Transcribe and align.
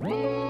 Whoa! 0.00 0.49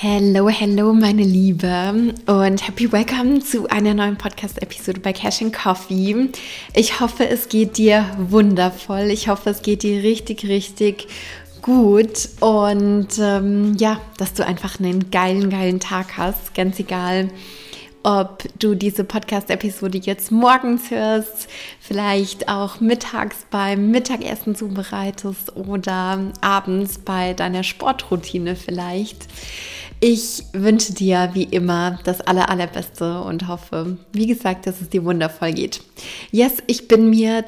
Hello, 0.00 0.48
hello, 0.48 0.92
meine 0.92 1.24
Liebe 1.24 2.14
und 2.26 2.68
happy 2.68 2.92
welcome 2.92 3.40
zu 3.40 3.66
einer 3.66 3.94
neuen 3.94 4.16
Podcast-Episode 4.16 5.00
bei 5.00 5.12
Cash 5.12 5.42
and 5.42 5.52
Coffee. 5.52 6.28
Ich 6.72 7.00
hoffe, 7.00 7.28
es 7.28 7.48
geht 7.48 7.78
dir 7.78 8.06
wundervoll. 8.16 9.10
Ich 9.10 9.26
hoffe, 9.26 9.50
es 9.50 9.60
geht 9.60 9.82
dir 9.82 10.04
richtig, 10.04 10.44
richtig 10.44 11.08
gut 11.62 12.28
und 12.38 13.08
ähm, 13.18 13.74
ja, 13.76 14.00
dass 14.18 14.34
du 14.34 14.46
einfach 14.46 14.78
einen 14.78 15.10
geilen, 15.10 15.50
geilen 15.50 15.80
Tag 15.80 16.16
hast. 16.16 16.54
Ganz 16.54 16.78
egal, 16.78 17.30
ob 18.08 18.42
du 18.58 18.74
diese 18.74 19.04
Podcast-Episode 19.04 19.98
jetzt 19.98 20.32
morgens 20.32 20.90
hörst, 20.90 21.46
vielleicht 21.78 22.48
auch 22.48 22.80
mittags 22.80 23.44
beim 23.50 23.90
Mittagessen 23.90 24.54
zubereitest 24.54 25.54
oder 25.56 26.18
abends 26.40 27.00
bei 27.00 27.34
deiner 27.34 27.62
Sportroutine 27.62 28.56
vielleicht. 28.56 29.26
Ich 30.00 30.42
wünsche 30.54 30.94
dir 30.94 31.32
wie 31.34 31.42
immer 31.42 31.98
das 32.04 32.22
aller, 32.22 32.48
allerbeste 32.48 33.20
und 33.20 33.46
hoffe, 33.46 33.98
wie 34.14 34.26
gesagt, 34.26 34.66
dass 34.66 34.80
es 34.80 34.88
dir 34.88 35.04
wundervoll 35.04 35.52
geht. 35.52 35.82
Yes, 36.30 36.62
ich 36.66 36.88
bin 36.88 37.10
mir 37.10 37.44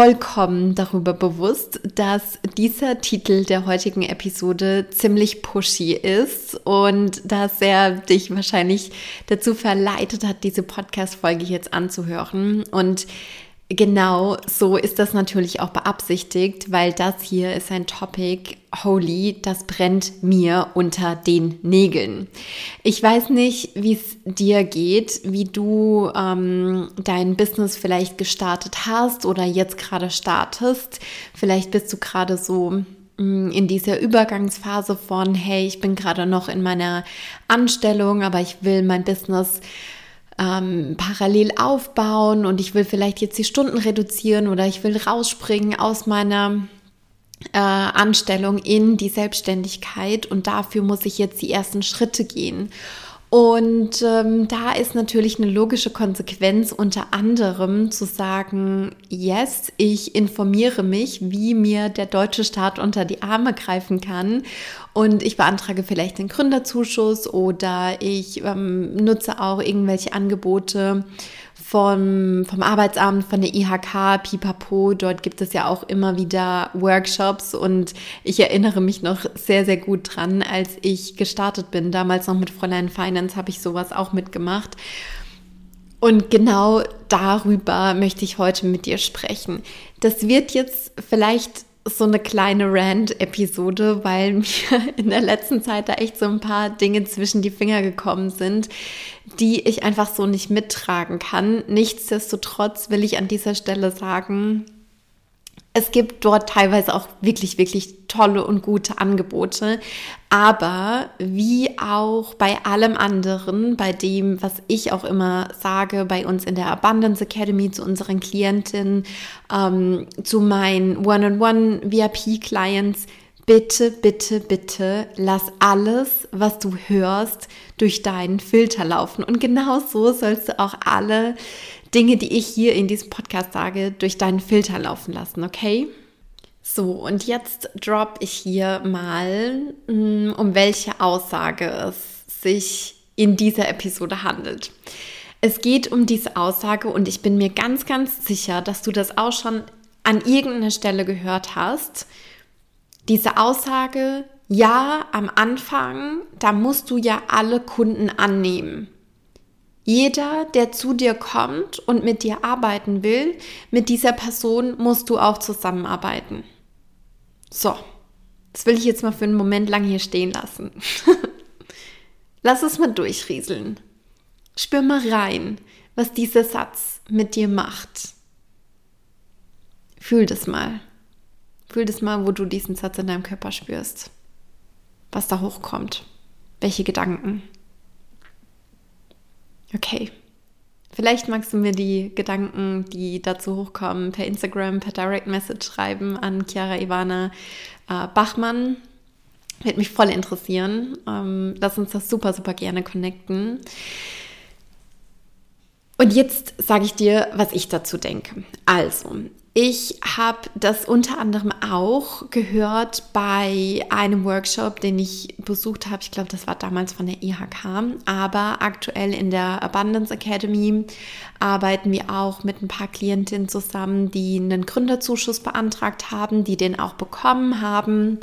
vollkommen 0.00 0.74
darüber 0.74 1.12
bewusst, 1.12 1.78
dass 1.94 2.38
dieser 2.56 3.02
Titel 3.02 3.44
der 3.44 3.66
heutigen 3.66 4.00
Episode 4.00 4.86
ziemlich 4.88 5.42
pushy 5.42 5.92
ist 5.92 6.58
und 6.64 7.20
dass 7.30 7.60
er 7.60 7.90
dich 7.90 8.34
wahrscheinlich 8.34 8.92
dazu 9.26 9.54
verleitet 9.54 10.24
hat, 10.24 10.42
diese 10.42 10.62
Podcast-Folge 10.62 11.44
jetzt 11.44 11.74
anzuhören. 11.74 12.64
Und 12.70 13.06
Genau, 13.72 14.36
so 14.48 14.76
ist 14.76 14.98
das 14.98 15.14
natürlich 15.14 15.60
auch 15.60 15.68
beabsichtigt, 15.68 16.72
weil 16.72 16.92
das 16.92 17.22
hier 17.22 17.54
ist 17.54 17.70
ein 17.70 17.86
Topic, 17.86 18.56
holy, 18.82 19.36
das 19.42 19.62
brennt 19.62 20.24
mir 20.24 20.72
unter 20.74 21.14
den 21.14 21.60
Nägeln. 21.62 22.26
Ich 22.82 23.00
weiß 23.00 23.30
nicht, 23.30 23.70
wie 23.76 23.92
es 23.92 24.16
dir 24.24 24.64
geht, 24.64 25.20
wie 25.22 25.44
du 25.44 26.10
ähm, 26.16 26.88
dein 26.96 27.36
Business 27.36 27.76
vielleicht 27.76 28.18
gestartet 28.18 28.86
hast 28.86 29.24
oder 29.24 29.44
jetzt 29.44 29.78
gerade 29.78 30.10
startest. 30.10 30.98
Vielleicht 31.32 31.70
bist 31.70 31.92
du 31.92 31.96
gerade 31.96 32.38
so 32.38 32.82
mm, 33.18 33.50
in 33.52 33.68
dieser 33.68 34.00
Übergangsphase 34.00 34.96
von, 34.96 35.36
hey, 35.36 35.64
ich 35.64 35.78
bin 35.78 35.94
gerade 35.94 36.26
noch 36.26 36.48
in 36.48 36.60
meiner 36.60 37.04
Anstellung, 37.46 38.24
aber 38.24 38.40
ich 38.40 38.56
will 38.62 38.82
mein 38.82 39.04
Business 39.04 39.60
ähm, 40.40 40.96
parallel 40.96 41.52
aufbauen 41.56 42.46
und 42.46 42.60
ich 42.60 42.74
will 42.74 42.84
vielleicht 42.84 43.20
jetzt 43.20 43.36
die 43.38 43.44
Stunden 43.44 43.76
reduzieren 43.76 44.48
oder 44.48 44.66
ich 44.66 44.82
will 44.82 44.96
rausspringen 44.96 45.78
aus 45.78 46.06
meiner 46.06 46.66
äh, 47.52 47.58
Anstellung 47.58 48.58
in 48.58 48.96
die 48.96 49.10
Selbstständigkeit 49.10 50.26
und 50.26 50.46
dafür 50.46 50.82
muss 50.82 51.04
ich 51.04 51.18
jetzt 51.18 51.42
die 51.42 51.52
ersten 51.52 51.82
Schritte 51.82 52.24
gehen. 52.24 52.70
Und 53.30 54.02
ähm, 54.02 54.48
da 54.48 54.72
ist 54.72 54.96
natürlich 54.96 55.38
eine 55.38 55.48
logische 55.48 55.90
Konsequenz 55.90 56.72
unter 56.72 57.14
anderem 57.14 57.92
zu 57.92 58.04
sagen, 58.04 58.96
yes, 59.08 59.72
ich 59.76 60.16
informiere 60.16 60.82
mich, 60.82 61.20
wie 61.22 61.54
mir 61.54 61.90
der 61.90 62.06
deutsche 62.06 62.42
Staat 62.42 62.80
unter 62.80 63.04
die 63.04 63.22
Arme 63.22 63.54
greifen 63.54 64.00
kann. 64.00 64.42
Und 64.94 65.22
ich 65.22 65.36
beantrage 65.36 65.84
vielleicht 65.84 66.18
den 66.18 66.26
Gründerzuschuss 66.26 67.32
oder 67.32 67.98
ich 68.00 68.42
ähm, 68.42 68.96
nutze 68.96 69.40
auch 69.40 69.62
irgendwelche 69.62 70.12
Angebote 70.12 71.04
vom, 71.70 72.44
vom 72.46 72.62
Arbeitsamt, 72.62 73.24
von 73.24 73.40
der 73.40 73.54
IHK, 73.54 74.24
Pipapo. 74.24 74.92
Dort 74.94 75.22
gibt 75.22 75.40
es 75.40 75.52
ja 75.52 75.68
auch 75.68 75.84
immer 75.84 76.16
wieder 76.16 76.70
Workshops 76.74 77.54
und 77.54 77.94
ich 78.24 78.40
erinnere 78.40 78.80
mich 78.80 79.02
noch 79.02 79.24
sehr, 79.36 79.64
sehr 79.64 79.76
gut 79.76 80.16
dran, 80.16 80.42
als 80.42 80.70
ich 80.82 81.16
gestartet 81.16 81.70
bin. 81.70 81.92
Damals 81.92 82.26
noch 82.26 82.34
mit 82.34 82.50
Fräulein 82.50 82.88
Finance 82.88 83.36
habe 83.36 83.50
ich 83.50 83.60
sowas 83.60 83.92
auch 83.92 84.12
mitgemacht. 84.12 84.76
Und 86.00 86.28
genau 86.28 86.82
darüber 87.06 87.94
möchte 87.94 88.24
ich 88.24 88.38
heute 88.38 88.66
mit 88.66 88.84
dir 88.84 88.98
sprechen. 88.98 89.62
Das 90.00 90.26
wird 90.26 90.50
jetzt 90.50 90.90
vielleicht 91.08 91.66
so 91.84 92.04
eine 92.04 92.18
kleine 92.18 92.72
Rant-Episode, 92.72 94.04
weil 94.04 94.32
mir 94.34 94.44
in 94.96 95.10
der 95.10 95.20
letzten 95.20 95.62
Zeit 95.62 95.88
da 95.88 95.94
echt 95.94 96.18
so 96.18 96.26
ein 96.26 96.40
paar 96.40 96.70
Dinge 96.70 97.04
zwischen 97.04 97.42
die 97.42 97.50
Finger 97.50 97.82
gekommen 97.82 98.30
sind, 98.30 98.68
die 99.38 99.68
ich 99.68 99.82
einfach 99.82 100.14
so 100.14 100.26
nicht 100.26 100.50
mittragen 100.50 101.18
kann. 101.18 101.64
Nichtsdestotrotz 101.68 102.90
will 102.90 103.04
ich 103.04 103.18
an 103.18 103.28
dieser 103.28 103.54
Stelle 103.54 103.90
sagen, 103.90 104.66
es 105.72 105.92
gibt 105.92 106.24
dort 106.24 106.48
teilweise 106.48 106.94
auch 106.94 107.08
wirklich, 107.20 107.56
wirklich 107.56 108.08
tolle 108.08 108.44
und 108.44 108.62
gute 108.62 108.98
Angebote. 108.98 109.78
Aber 110.30 111.10
wie 111.18 111.78
auch 111.78 112.34
bei 112.34 112.58
allem 112.64 112.96
anderen, 112.96 113.76
bei 113.76 113.92
dem, 113.92 114.42
was 114.42 114.54
ich 114.66 114.92
auch 114.92 115.04
immer 115.04 115.48
sage, 115.60 116.06
bei 116.06 116.26
uns 116.26 116.44
in 116.44 116.56
der 116.56 116.66
Abundance 116.66 117.22
Academy, 117.22 117.70
zu 117.70 117.84
unseren 117.84 118.18
Klientinnen, 118.18 119.04
ähm, 119.52 120.06
zu 120.24 120.40
meinen 120.40 121.06
One-on-One-VIP-Clients, 121.06 123.06
bitte, 123.46 123.92
bitte, 123.92 124.40
bitte 124.40 125.06
lass 125.16 125.52
alles, 125.60 126.28
was 126.32 126.58
du 126.58 126.74
hörst, 126.88 127.46
durch 127.78 128.02
deinen 128.02 128.40
Filter 128.40 128.84
laufen. 128.84 129.22
Und 129.22 129.40
genau 129.40 129.80
so 129.80 130.12
sollst 130.12 130.48
du 130.48 130.58
auch 130.58 130.74
alle 130.84 131.36
Dinge, 131.94 132.16
die 132.16 132.36
ich 132.36 132.46
hier 132.46 132.74
in 132.74 132.86
diesem 132.86 133.10
Podcast 133.10 133.52
sage, 133.52 133.90
durch 133.90 134.18
deinen 134.18 134.40
Filter 134.40 134.78
laufen 134.78 135.12
lassen, 135.12 135.42
okay? 135.42 135.88
So, 136.62 136.92
und 136.92 137.26
jetzt 137.26 137.70
drop 137.80 138.18
ich 138.20 138.30
hier 138.30 138.80
mal, 138.84 139.74
mm, 139.88 140.32
um 140.36 140.54
welche 140.54 141.00
Aussage 141.00 141.66
es 141.66 142.42
sich 142.42 142.94
in 143.16 143.36
dieser 143.36 143.68
Episode 143.68 144.22
handelt. 144.22 144.70
Es 145.40 145.60
geht 145.60 145.90
um 145.90 146.06
diese 146.06 146.36
Aussage 146.36 146.88
und 146.88 147.08
ich 147.08 147.22
bin 147.22 147.38
mir 147.38 147.48
ganz, 147.48 147.86
ganz 147.86 148.26
sicher, 148.26 148.60
dass 148.62 148.82
du 148.82 148.92
das 148.92 149.16
auch 149.16 149.32
schon 149.32 149.62
an 150.02 150.20
irgendeiner 150.20 150.70
Stelle 150.70 151.04
gehört 151.04 151.56
hast. 151.56 152.06
Diese 153.08 153.38
Aussage, 153.38 154.24
ja, 154.48 155.06
am 155.12 155.30
Anfang, 155.34 156.18
da 156.38 156.52
musst 156.52 156.90
du 156.90 156.98
ja 156.98 157.22
alle 157.28 157.60
Kunden 157.60 158.10
annehmen. 158.10 158.88
Jeder, 159.92 160.44
der 160.54 160.70
zu 160.70 160.94
dir 160.94 161.14
kommt 161.14 161.80
und 161.80 162.04
mit 162.04 162.22
dir 162.22 162.44
arbeiten 162.44 163.02
will, 163.02 163.36
mit 163.72 163.88
dieser 163.88 164.12
Person 164.12 164.78
musst 164.78 165.10
du 165.10 165.18
auch 165.18 165.38
zusammenarbeiten. 165.38 166.44
So, 167.50 167.76
das 168.52 168.66
will 168.66 168.78
ich 168.78 168.84
jetzt 168.84 169.02
mal 169.02 169.10
für 169.10 169.24
einen 169.24 169.34
Moment 169.34 169.68
lang 169.68 169.82
hier 169.82 169.98
stehen 169.98 170.30
lassen. 170.30 170.70
Lass 172.44 172.62
es 172.62 172.78
mal 172.78 172.92
durchrieseln. 172.92 173.80
Spür 174.56 174.82
mal 174.82 175.00
rein, 175.08 175.58
was 175.96 176.12
dieser 176.12 176.44
Satz 176.44 177.00
mit 177.08 177.34
dir 177.34 177.48
macht. 177.48 178.14
Fühl 179.98 180.24
das 180.24 180.46
mal. 180.46 180.78
Fühl 181.68 181.84
das 181.84 182.00
mal, 182.00 182.24
wo 182.28 182.30
du 182.30 182.44
diesen 182.44 182.76
Satz 182.76 182.96
in 182.98 183.08
deinem 183.08 183.24
Körper 183.24 183.50
spürst. 183.50 184.12
Was 185.10 185.26
da 185.26 185.40
hochkommt. 185.40 186.06
Welche 186.60 186.84
Gedanken. 186.84 187.42
Okay. 189.74 190.10
Vielleicht 190.92 191.28
magst 191.28 191.52
du 191.52 191.56
mir 191.56 191.72
die 191.72 192.12
Gedanken, 192.14 192.84
die 192.90 193.22
dazu 193.22 193.56
hochkommen, 193.56 194.10
per 194.10 194.26
Instagram, 194.26 194.80
per 194.80 194.92
Direct 194.92 195.28
Message 195.28 195.64
schreiben 195.66 196.16
an 196.16 196.46
Chiara 196.48 196.78
Ivana 196.78 197.30
äh, 197.88 198.08
Bachmann. 198.12 198.76
Wird 199.62 199.76
mich 199.76 199.90
voll 199.90 200.08
interessieren. 200.08 200.98
Ähm, 201.06 201.54
lass 201.60 201.78
uns 201.78 201.92
das 201.92 202.08
super, 202.08 202.32
super 202.32 202.54
gerne 202.54 202.82
connecten. 202.82 203.60
Und 206.00 206.14
jetzt 206.14 206.54
sage 206.56 206.86
ich 206.86 206.94
dir, 206.94 207.28
was 207.34 207.52
ich 207.52 207.68
dazu 207.68 207.98
denke. 207.98 208.42
Also, 208.64 209.16
ich 209.52 210.00
habe 210.16 210.38
das 210.54 210.86
unter 210.86 211.18
anderem 211.18 211.52
auch 211.60 212.30
gehört 212.30 213.02
bei 213.12 213.84
einem 213.90 214.24
Workshop, 214.24 214.80
den 214.80 214.98
ich 214.98 215.34
besucht 215.44 215.90
habe. 215.90 215.98
Ich 216.00 216.10
glaube, 216.10 216.30
das 216.30 216.46
war 216.46 216.54
damals 216.54 216.94
von 216.94 217.04
der 217.04 217.22
IHK. 217.22 217.98
Aber 218.06 218.62
aktuell 218.62 219.12
in 219.12 219.30
der 219.30 219.62
Abundance 219.62 220.14
Academy 220.14 220.86
arbeiten 221.38 221.92
wir 221.92 222.08
auch 222.08 222.44
mit 222.44 222.62
ein 222.62 222.68
paar 222.68 222.88
Klientinnen 222.88 223.50
zusammen, 223.50 224.10
die 224.10 224.38
einen 224.38 224.64
Gründerzuschuss 224.64 225.40
beantragt 225.40 226.10
haben, 226.10 226.44
die 226.44 226.56
den 226.56 226.78
auch 226.78 226.94
bekommen 226.94 227.60
haben 227.60 228.20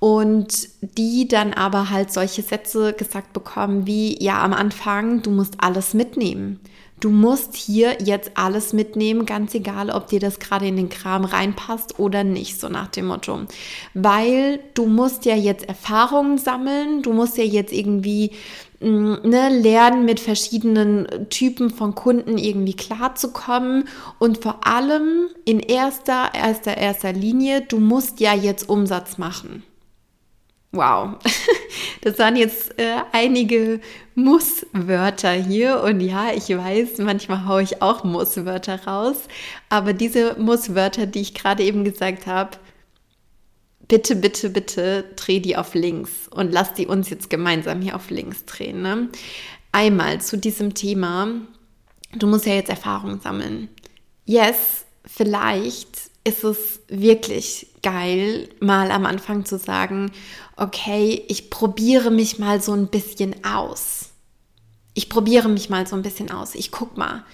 und 0.00 0.68
die 0.82 1.26
dann 1.26 1.54
aber 1.54 1.88
halt 1.88 2.12
solche 2.12 2.42
Sätze 2.42 2.92
gesagt 2.92 3.32
bekommen 3.32 3.86
wie, 3.86 4.22
ja, 4.22 4.42
am 4.42 4.52
Anfang, 4.52 5.22
du 5.22 5.30
musst 5.30 5.54
alles 5.60 5.94
mitnehmen. 5.94 6.60
Du 6.98 7.10
musst 7.10 7.54
hier 7.54 7.98
jetzt 8.02 8.30
alles 8.34 8.72
mitnehmen, 8.72 9.26
ganz 9.26 9.54
egal, 9.54 9.90
ob 9.90 10.08
dir 10.08 10.18
das 10.18 10.38
gerade 10.38 10.66
in 10.66 10.76
den 10.76 10.88
Kram 10.88 11.26
reinpasst 11.26 11.98
oder 11.98 12.24
nicht, 12.24 12.58
so 12.58 12.70
nach 12.70 12.88
dem 12.88 13.08
Motto. 13.08 13.40
Weil 13.92 14.60
du 14.72 14.86
musst 14.86 15.26
ja 15.26 15.36
jetzt 15.36 15.68
Erfahrungen 15.68 16.38
sammeln, 16.38 17.02
du 17.02 17.12
musst 17.12 17.36
ja 17.36 17.44
jetzt 17.44 17.72
irgendwie 17.72 18.30
mm, 18.80 19.14
ne, 19.24 19.50
lernen, 19.50 20.06
mit 20.06 20.20
verschiedenen 20.20 21.28
Typen 21.28 21.68
von 21.68 21.94
Kunden 21.94 22.38
irgendwie 22.38 22.74
klarzukommen 22.74 23.88
und 24.18 24.38
vor 24.38 24.66
allem 24.66 25.28
in 25.44 25.60
erster, 25.60 26.30
erster, 26.34 26.78
erster 26.78 27.12
Linie, 27.12 27.60
du 27.60 27.78
musst 27.78 28.20
ja 28.20 28.34
jetzt 28.34 28.70
Umsatz 28.70 29.18
machen. 29.18 29.64
Wow, 30.76 31.16
das 32.02 32.18
waren 32.18 32.36
jetzt 32.36 32.78
äh, 32.78 32.98
einige 33.12 33.80
Muss-Wörter 34.14 35.32
hier 35.32 35.82
und 35.82 36.00
ja, 36.00 36.32
ich 36.34 36.48
weiß, 36.50 36.98
manchmal 36.98 37.46
haue 37.46 37.62
ich 37.62 37.80
auch 37.80 38.04
Muss-Wörter 38.04 38.84
raus, 38.84 39.16
aber 39.70 39.94
diese 39.94 40.36
Muss-Wörter, 40.38 41.06
die 41.06 41.22
ich 41.22 41.34
gerade 41.34 41.62
eben 41.62 41.82
gesagt 41.82 42.26
habe, 42.26 42.58
bitte, 43.88 44.16
bitte, 44.16 44.50
bitte 44.50 45.04
dreh 45.16 45.40
die 45.40 45.56
auf 45.56 45.74
links 45.74 46.28
und 46.30 46.52
lass 46.52 46.74
die 46.74 46.86
uns 46.86 47.10
jetzt 47.10 47.30
gemeinsam 47.30 47.80
hier 47.80 47.96
auf 47.96 48.10
links 48.10 48.44
drehen. 48.44 48.82
Ne? 48.82 49.08
Einmal 49.72 50.20
zu 50.20 50.36
diesem 50.36 50.74
Thema, 50.74 51.28
du 52.14 52.26
musst 52.26 52.46
ja 52.46 52.54
jetzt 52.54 52.70
Erfahrung 52.70 53.20
sammeln. 53.20 53.68
Yes, 54.24 54.84
vielleicht 55.06 55.95
ist 56.26 56.42
es 56.42 56.80
wirklich 56.88 57.68
geil, 57.84 58.48
mal 58.58 58.90
am 58.90 59.06
Anfang 59.06 59.44
zu 59.44 59.58
sagen, 59.58 60.10
okay, 60.56 61.22
ich 61.28 61.50
probiere 61.50 62.10
mich 62.10 62.40
mal 62.40 62.60
so 62.60 62.72
ein 62.72 62.88
bisschen 62.88 63.44
aus. 63.44 64.10
Ich 64.92 65.08
probiere 65.08 65.48
mich 65.48 65.70
mal 65.70 65.86
so 65.86 65.94
ein 65.94 66.02
bisschen 66.02 66.32
aus. 66.32 66.56
Ich 66.56 66.72
guck 66.72 66.96
mal, 66.96 67.24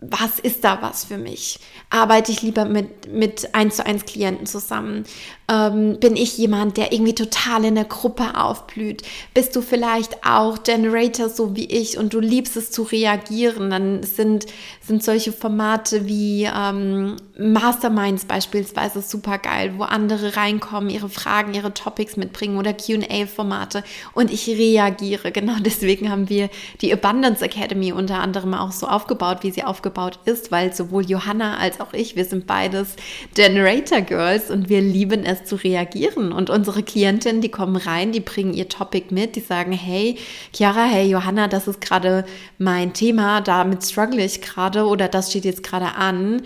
was 0.00 0.38
ist 0.38 0.62
da 0.62 0.82
was 0.82 1.06
für 1.06 1.16
mich? 1.16 1.58
Arbeite 1.88 2.30
ich 2.30 2.42
lieber 2.42 2.66
mit, 2.66 3.10
mit 3.10 3.54
1 3.54 3.76
zu 3.76 3.86
1 3.86 4.04
Klienten 4.04 4.46
zusammen? 4.46 5.04
Ähm, 5.48 5.98
bin 6.00 6.16
ich 6.16 6.36
jemand, 6.36 6.76
der 6.76 6.92
irgendwie 6.92 7.14
total 7.14 7.64
in 7.64 7.76
der 7.76 7.84
Gruppe 7.84 8.36
aufblüht? 8.38 9.02
Bist 9.32 9.56
du 9.56 9.62
vielleicht 9.62 10.26
auch 10.26 10.62
Generator 10.64 11.30
so 11.30 11.56
wie 11.56 11.64
ich 11.64 11.96
und 11.96 12.12
du 12.12 12.20
liebst 12.20 12.56
es 12.56 12.70
zu 12.70 12.82
reagieren? 12.82 13.70
Dann 13.70 14.02
sind, 14.02 14.46
sind 14.82 15.02
solche 15.02 15.32
Formate 15.32 16.06
wie 16.06 16.44
ähm, 16.44 17.16
Masterminds 17.38 18.26
beispielsweise 18.26 19.00
super 19.00 19.38
geil, 19.38 19.74
wo 19.78 19.84
andere 19.84 20.36
reinkommen, 20.36 20.90
ihre 20.90 21.08
Fragen, 21.08 21.54
ihre 21.54 21.72
Topics 21.72 22.16
mitbringen 22.16 22.58
oder 22.58 22.74
QA-Formate 22.74 23.82
und 24.12 24.30
ich 24.30 24.46
reagiere. 24.48 25.32
Genau 25.32 25.54
deswegen 25.60 26.10
haben 26.10 26.28
wir 26.28 26.50
die 26.82 26.92
Abundance 26.92 27.42
Academy 27.42 27.92
unter 27.92 28.18
anderem 28.18 28.52
auch 28.52 28.72
so 28.72 28.88
aufgebaut, 28.88 29.38
wie 29.42 29.52
sie 29.52 29.64
aufgebaut 29.86 30.18
ist, 30.24 30.50
weil 30.50 30.72
sowohl 30.72 31.04
Johanna 31.04 31.58
als 31.58 31.80
auch 31.80 31.92
ich, 31.92 32.16
wir 32.16 32.24
sind 32.24 32.46
beides 32.46 32.96
Generator 33.34 34.00
Girls 34.00 34.50
und 34.50 34.68
wir 34.68 34.80
lieben 34.80 35.24
es 35.24 35.44
zu 35.44 35.56
reagieren. 35.56 36.32
Und 36.32 36.50
unsere 36.50 36.82
Klientinnen, 36.82 37.40
die 37.40 37.50
kommen 37.50 37.76
rein, 37.76 38.12
die 38.12 38.20
bringen 38.20 38.52
ihr 38.52 38.68
Topic 38.68 39.14
mit, 39.14 39.36
die 39.36 39.40
sagen, 39.40 39.72
hey, 39.72 40.16
Chiara, 40.52 40.84
hey, 40.84 41.08
Johanna, 41.08 41.48
das 41.48 41.68
ist 41.68 41.80
gerade 41.80 42.24
mein 42.58 42.92
Thema, 42.92 43.40
damit 43.40 43.84
struggle 43.84 44.24
ich 44.24 44.42
gerade 44.42 44.86
oder 44.86 45.08
das 45.08 45.30
steht 45.30 45.44
jetzt 45.44 45.62
gerade 45.62 45.94
an 45.94 46.42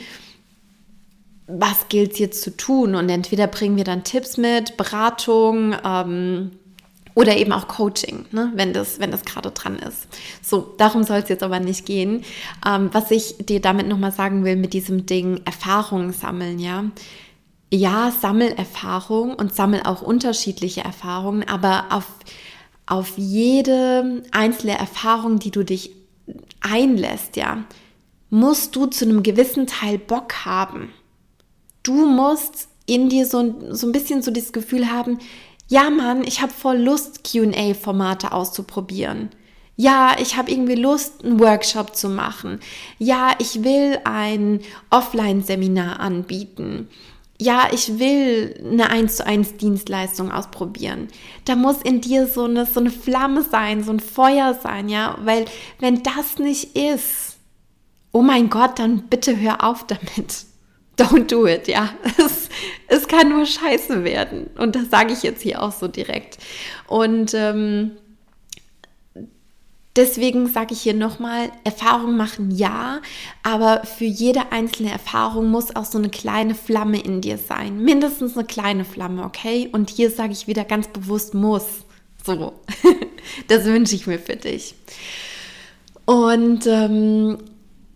was 1.53 1.89
gilt 1.89 2.13
es 2.13 2.21
jetzt 2.21 2.43
zu 2.43 2.57
tun? 2.57 2.95
Und 2.95 3.09
entweder 3.09 3.49
bringen 3.49 3.77
wir 3.77 3.83
dann 3.83 4.05
Tipps 4.05 4.37
mit, 4.37 4.77
Beratung 4.77 5.75
ähm, 5.85 6.53
oder 7.15 7.37
eben 7.37 7.53
auch 7.53 7.69
Coaching, 7.69 8.27
ne, 8.33 8.53
wenn 8.55 8.73
das, 8.73 9.01
wenn 9.01 9.11
das 9.11 9.25
gerade 9.25 9.51
dran 9.51 9.79
ist. 9.79 10.07
So, 10.43 10.75
darum 10.79 11.03
soll 11.03 11.19
es 11.19 11.29
jetzt 11.29 11.43
aber 11.43 11.61
nicht 11.61 11.87
gehen. 11.87 12.25
Ähm, 12.67 12.91
was 12.93 13.11
ich 13.11 13.37
dir 13.39 13.61
damit 13.61 13.89
nochmal 13.89 14.13
sagen 14.13 14.45
will 14.45 14.57
mit 14.57 14.73
diesem 14.73 15.07
Ding 15.07 15.41
Erfahrungen 15.45 16.13
sammeln, 16.13 16.59
ja 16.59 16.85
ja, 17.73 18.11
sammel 18.11 18.53
Erfahrung 18.53 19.35
und 19.35 19.55
sammel 19.55 19.83
auch 19.85 20.03
unterschiedliche 20.03 20.83
Erfahrungen, 20.83 21.49
aber 21.49 21.87
auf, 21.91 22.07
auf 22.87 23.13
jede 23.17 24.25
einzelne 24.33 24.77
Erfahrung, 24.77 25.39
die 25.39 25.53
du 25.53 25.65
dich 25.65 25.93
einlässt, 26.61 27.37
ja, 27.37 27.65
musst 28.29 28.75
du 28.77 28.87
zu 28.87 29.05
einem 29.05 29.23
gewissen 29.23 29.67
Teil 29.67 29.99
Bock 29.99 30.45
haben. 30.45 30.91
Du 31.83 32.07
musst 32.07 32.69
in 32.87 33.09
dir 33.09 33.25
so, 33.25 33.55
so 33.71 33.87
ein 33.87 33.93
bisschen 33.93 34.23
so 34.23 34.31
das 34.31 34.53
Gefühl 34.53 34.91
haben, 34.91 35.19
ja 35.71 35.89
Mann, 35.89 36.23
ich 36.23 36.43
habe 36.43 36.53
voll 36.53 36.77
Lust, 36.77 37.25
QA-Formate 37.25 38.33
auszuprobieren. 38.33 39.31
Ja, 39.77 40.15
ich 40.21 40.37
habe 40.37 40.51
irgendwie 40.51 40.75
Lust, 40.75 41.25
einen 41.25 41.41
Workshop 41.41 41.97
zu 41.97 42.11
machen. 42.11 42.61
Ja, 42.99 43.33
ich 43.39 43.65
will 43.65 43.99
ein 44.05 44.61
Offline-Seminar 44.91 46.01
anbieten 46.01 46.89
ja, 47.41 47.69
ich 47.73 47.99
will 47.99 48.55
eine 48.71 48.91
1 48.91 49.17
zu 49.17 49.27
1 49.27 49.57
Dienstleistung 49.57 50.31
ausprobieren. 50.31 51.09
Da 51.47 51.57
muss 51.57 51.81
in 51.81 52.03
dir 52.03 52.27
so 52.27 52.45
eine, 52.45 52.67
so 52.67 52.81
eine 52.81 52.91
Flamme 52.91 53.43
sein, 53.43 53.83
so 53.83 53.93
ein 53.93 54.01
Feuer 54.01 54.59
sein, 54.63 54.91
ja, 54.91 55.17
weil 55.23 55.47
wenn 55.79 56.03
das 56.03 56.39
nicht 56.39 56.77
ist, 56.77 57.39
oh 58.13 58.21
mein 58.21 58.51
Gott, 58.51 58.79
dann 58.79 59.05
bitte 59.09 59.41
hör 59.41 59.65
auf 59.65 59.87
damit. 59.87 60.45
Don't 61.01 61.27
do 61.27 61.47
it, 61.47 61.69
ja. 61.69 61.91
Es, 62.19 62.49
es 62.89 63.09
kann 63.09 63.31
nur 63.31 63.47
scheiße 63.47 64.05
werden. 64.05 64.51
Und 64.59 64.77
das 64.77 64.91
sage 64.91 65.13
ich 65.13 65.23
jetzt 65.23 65.43
hier 65.43 65.63
auch 65.63 65.73
so 65.73 65.89
direkt. 65.89 66.39
Und 66.89 67.33
ähm, 67.35 67.93
Deswegen 69.97 70.47
sage 70.47 70.73
ich 70.73 70.83
hier 70.83 70.95
nochmal, 70.95 71.51
Erfahrung 71.65 72.17
machen 72.17 72.53
ja, 72.53 73.01
aber 73.43 73.83
für 73.85 74.05
jede 74.05 74.53
einzelne 74.53 74.93
Erfahrung 74.93 75.51
muss 75.51 75.75
auch 75.75 75.85
so 75.85 75.99
eine 75.99 76.11
kleine 76.11 76.55
Flamme 76.55 77.01
in 77.01 77.21
dir 77.21 77.39
sein. 77.39 77.83
Mindestens 77.83 78.37
eine 78.37 78.47
kleine 78.47 78.85
Flamme, 78.85 79.25
okay? 79.25 79.69
Und 79.73 79.91
hier 79.91 80.11
sage 80.11 80.33
ich 80.33 80.47
wieder 80.47 80.65
ganz 80.65 80.87
bewusst 80.87 81.35
muss. 81.35 81.65
So, 82.25 82.53
das 83.49 83.65
wünsche 83.65 83.97
ich 83.97 84.07
mir 84.07 84.21
für 84.21 84.37
dich. 84.37 84.77
Und 86.05 86.69
ähm, 86.69 87.39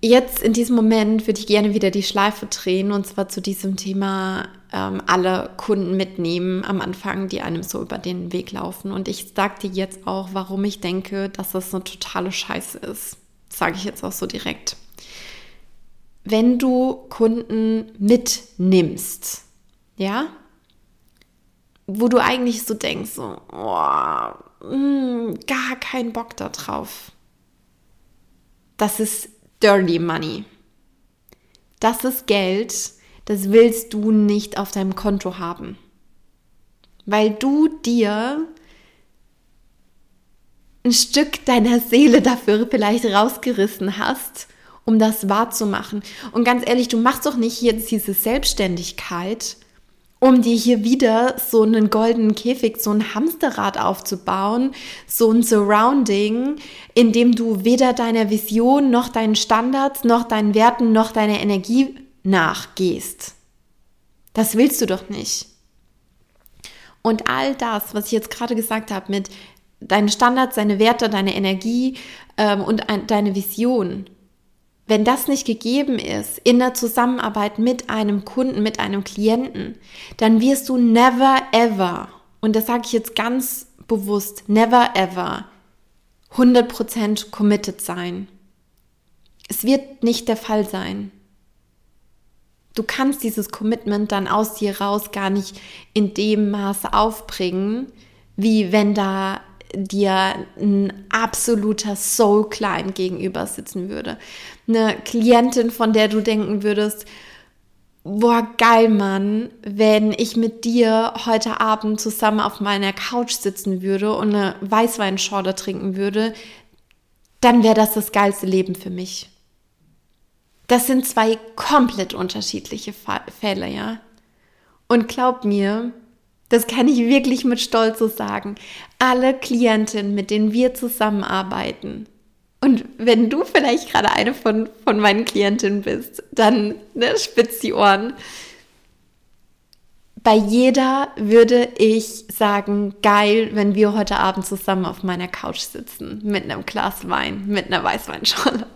jetzt 0.08 0.42
in 0.42 0.52
diesem 0.52 0.76
Moment 0.76 1.26
würde 1.26 1.40
ich 1.40 1.46
gerne 1.46 1.74
wieder 1.74 1.90
die 1.90 2.02
Schleife 2.02 2.46
drehen 2.46 2.92
und 2.92 3.06
zwar 3.06 3.28
zu 3.28 3.40
diesem 3.40 3.76
Thema 3.76 4.48
ähm, 4.72 5.00
alle 5.06 5.50
Kunden 5.56 5.96
mitnehmen 5.96 6.64
am 6.64 6.80
Anfang, 6.80 7.28
die 7.28 7.40
einem 7.40 7.62
so 7.62 7.80
über 7.80 7.98
den 7.98 8.32
Weg 8.32 8.52
laufen. 8.52 8.92
Und 8.92 9.08
ich 9.08 9.32
sage 9.34 9.60
dir 9.62 9.70
jetzt 9.70 10.06
auch, 10.06 10.30
warum 10.32 10.64
ich 10.64 10.80
denke, 10.80 11.28
dass 11.30 11.52
das 11.52 11.72
eine 11.74 11.84
totale 11.84 12.32
Scheiße 12.32 12.78
ist. 12.78 13.16
Sage 13.48 13.76
ich 13.76 13.84
jetzt 13.84 14.04
auch 14.04 14.12
so 14.12 14.26
direkt. 14.26 14.76
Wenn 16.24 16.58
du 16.58 16.94
Kunden 17.08 17.92
mitnimmst, 17.98 19.44
ja, 19.96 20.26
wo 21.86 22.08
du 22.08 22.18
eigentlich 22.18 22.64
so 22.64 22.74
denkst, 22.74 23.10
so, 23.10 23.36
oh, 23.52 24.66
mh, 24.66 24.70
hm, 24.70 25.38
gar 25.46 25.76
keinen 25.78 26.12
Bock 26.12 26.36
darauf. 26.36 27.12
Das 28.76 28.98
ist 29.00 29.28
Dirty 29.64 29.98
Money. 29.98 30.44
Das 31.80 32.04
ist 32.04 32.26
Geld, 32.26 32.74
das 33.24 33.50
willst 33.50 33.94
du 33.94 34.10
nicht 34.10 34.58
auf 34.58 34.72
deinem 34.72 34.94
Konto 34.94 35.38
haben. 35.38 35.78
Weil 37.06 37.30
du 37.30 37.68
dir 37.68 38.46
ein 40.84 40.92
Stück 40.92 41.46
deiner 41.46 41.80
Seele 41.80 42.20
dafür 42.20 42.68
vielleicht 42.70 43.06
rausgerissen 43.06 43.96
hast, 43.96 44.48
um 44.84 44.98
das 44.98 45.30
wahrzumachen. 45.30 46.02
Und 46.32 46.44
ganz 46.44 46.62
ehrlich, 46.68 46.88
du 46.88 46.98
machst 46.98 47.24
doch 47.24 47.36
nicht 47.36 47.62
jetzt 47.62 47.90
diese 47.90 48.12
Selbstständigkeit, 48.12 49.56
um 50.20 50.40
dir 50.40 50.56
hier 50.56 50.84
wieder 50.84 51.36
so 51.38 51.62
einen 51.62 51.90
goldenen 51.90 52.34
Käfig, 52.34 52.80
so 52.80 52.90
ein 52.90 53.14
Hamsterrad 53.14 53.78
aufzubauen, 53.78 54.72
so 55.06 55.30
ein 55.30 55.42
Surrounding, 55.42 56.56
in 56.94 57.12
dem 57.12 57.34
du 57.34 57.64
weder 57.64 57.92
deiner 57.92 58.30
Vision 58.30 58.90
noch 58.90 59.08
deinen 59.08 59.36
Standards 59.36 60.04
noch 60.04 60.24
deinen 60.24 60.54
Werten 60.54 60.92
noch 60.92 61.12
deiner 61.12 61.40
Energie 61.40 61.94
nachgehst. 62.22 63.34
Das 64.32 64.56
willst 64.56 64.80
du 64.80 64.86
doch 64.86 65.08
nicht. 65.08 65.46
Und 67.02 67.28
all 67.28 67.54
das, 67.54 67.94
was 67.94 68.06
ich 68.06 68.12
jetzt 68.12 68.30
gerade 68.30 68.54
gesagt 68.56 68.90
habe, 68.90 69.12
mit 69.12 69.28
deinen 69.80 70.08
Standards, 70.08 70.56
deine 70.56 70.78
Werte, 70.78 71.10
deine 71.10 71.34
Energie 71.34 71.98
ähm, 72.38 72.62
und 72.62 72.88
ein, 72.88 73.06
deine 73.06 73.34
Vision, 73.34 74.06
wenn 74.86 75.04
das 75.04 75.28
nicht 75.28 75.46
gegeben 75.46 75.98
ist 75.98 76.38
in 76.44 76.58
der 76.58 76.74
Zusammenarbeit 76.74 77.58
mit 77.58 77.88
einem 77.88 78.24
Kunden, 78.24 78.62
mit 78.62 78.78
einem 78.78 79.02
Klienten, 79.04 79.78
dann 80.18 80.40
wirst 80.40 80.68
du 80.68 80.76
never 80.76 81.38
ever, 81.52 82.08
und 82.40 82.54
das 82.54 82.66
sage 82.66 82.82
ich 82.84 82.92
jetzt 82.92 83.16
ganz 83.16 83.66
bewusst, 83.88 84.48
never 84.48 84.90
ever 84.94 85.46
100% 86.34 87.30
committed 87.30 87.80
sein. 87.80 88.28
Es 89.48 89.64
wird 89.64 90.02
nicht 90.02 90.28
der 90.28 90.36
Fall 90.36 90.68
sein. 90.68 91.10
Du 92.74 92.82
kannst 92.82 93.22
dieses 93.22 93.50
Commitment 93.50 94.10
dann 94.10 94.26
aus 94.26 94.54
dir 94.56 94.80
raus 94.80 95.12
gar 95.12 95.30
nicht 95.30 95.60
in 95.92 96.12
dem 96.12 96.50
Maße 96.50 96.92
aufbringen, 96.92 97.92
wie 98.36 98.72
wenn 98.72 98.94
da 98.94 99.40
dir 99.76 100.34
ein 100.60 100.92
absoluter 101.10 101.96
Soul 101.96 102.48
Client 102.48 102.94
gegenüber 102.94 103.46
sitzen 103.46 103.88
würde. 103.88 104.18
Eine 104.68 104.96
Klientin, 105.04 105.70
von 105.70 105.92
der 105.92 106.08
du 106.08 106.20
denken 106.20 106.62
würdest, 106.62 107.06
boah, 108.04 108.46
geil, 108.58 108.88
Mann, 108.88 109.50
wenn 109.62 110.12
ich 110.12 110.36
mit 110.36 110.64
dir 110.64 111.14
heute 111.26 111.60
Abend 111.60 112.00
zusammen 112.00 112.40
auf 112.40 112.60
meiner 112.60 112.92
Couch 112.92 113.32
sitzen 113.32 113.82
würde 113.82 114.14
und 114.14 114.34
eine 114.34 114.56
Weißweinschorle 114.60 115.54
trinken 115.54 115.96
würde, 115.96 116.34
dann 117.40 117.62
wäre 117.62 117.74
das 117.74 117.94
das 117.94 118.12
geilste 118.12 118.46
Leben 118.46 118.74
für 118.74 118.90
mich. 118.90 119.30
Das 120.66 120.86
sind 120.86 121.06
zwei 121.06 121.36
komplett 121.56 122.14
unterschiedliche 122.14 122.94
Fälle, 123.40 123.68
ja. 123.68 124.00
Und 124.88 125.08
glaub 125.08 125.44
mir, 125.44 125.92
das 126.48 126.66
kann 126.66 126.88
ich 126.88 126.98
wirklich 126.98 127.44
mit 127.44 127.60
Stolz 127.60 127.98
so 127.98 128.08
sagen. 128.08 128.54
Alle 128.98 129.34
Klientinnen, 129.34 130.14
mit 130.14 130.30
denen 130.30 130.52
wir 130.52 130.74
zusammenarbeiten, 130.74 132.06
und 132.64 132.82
wenn 132.96 133.28
du 133.28 133.44
vielleicht 133.44 133.92
gerade 133.92 134.10
eine 134.12 134.32
von, 134.32 134.70
von 134.84 134.98
meinen 134.98 135.26
Klientinnen 135.26 135.82
bist, 135.82 136.22
dann 136.32 136.76
ne, 136.94 137.18
spitz 137.18 137.58
die 137.58 137.74
Ohren. 137.74 138.14
Bei 140.22 140.34
jeder 140.34 141.08
würde 141.16 141.68
ich 141.76 142.24
sagen, 142.32 142.94
geil, 143.02 143.50
wenn 143.52 143.74
wir 143.74 143.92
heute 143.92 144.16
Abend 144.16 144.46
zusammen 144.46 144.86
auf 144.86 145.02
meiner 145.02 145.28
Couch 145.28 145.58
sitzen, 145.58 146.22
mit 146.24 146.44
einem 146.44 146.64
Glas 146.64 147.06
Wein, 147.06 147.44
mit 147.46 147.66
einer 147.66 147.84
Weißweinschorle 147.84 148.66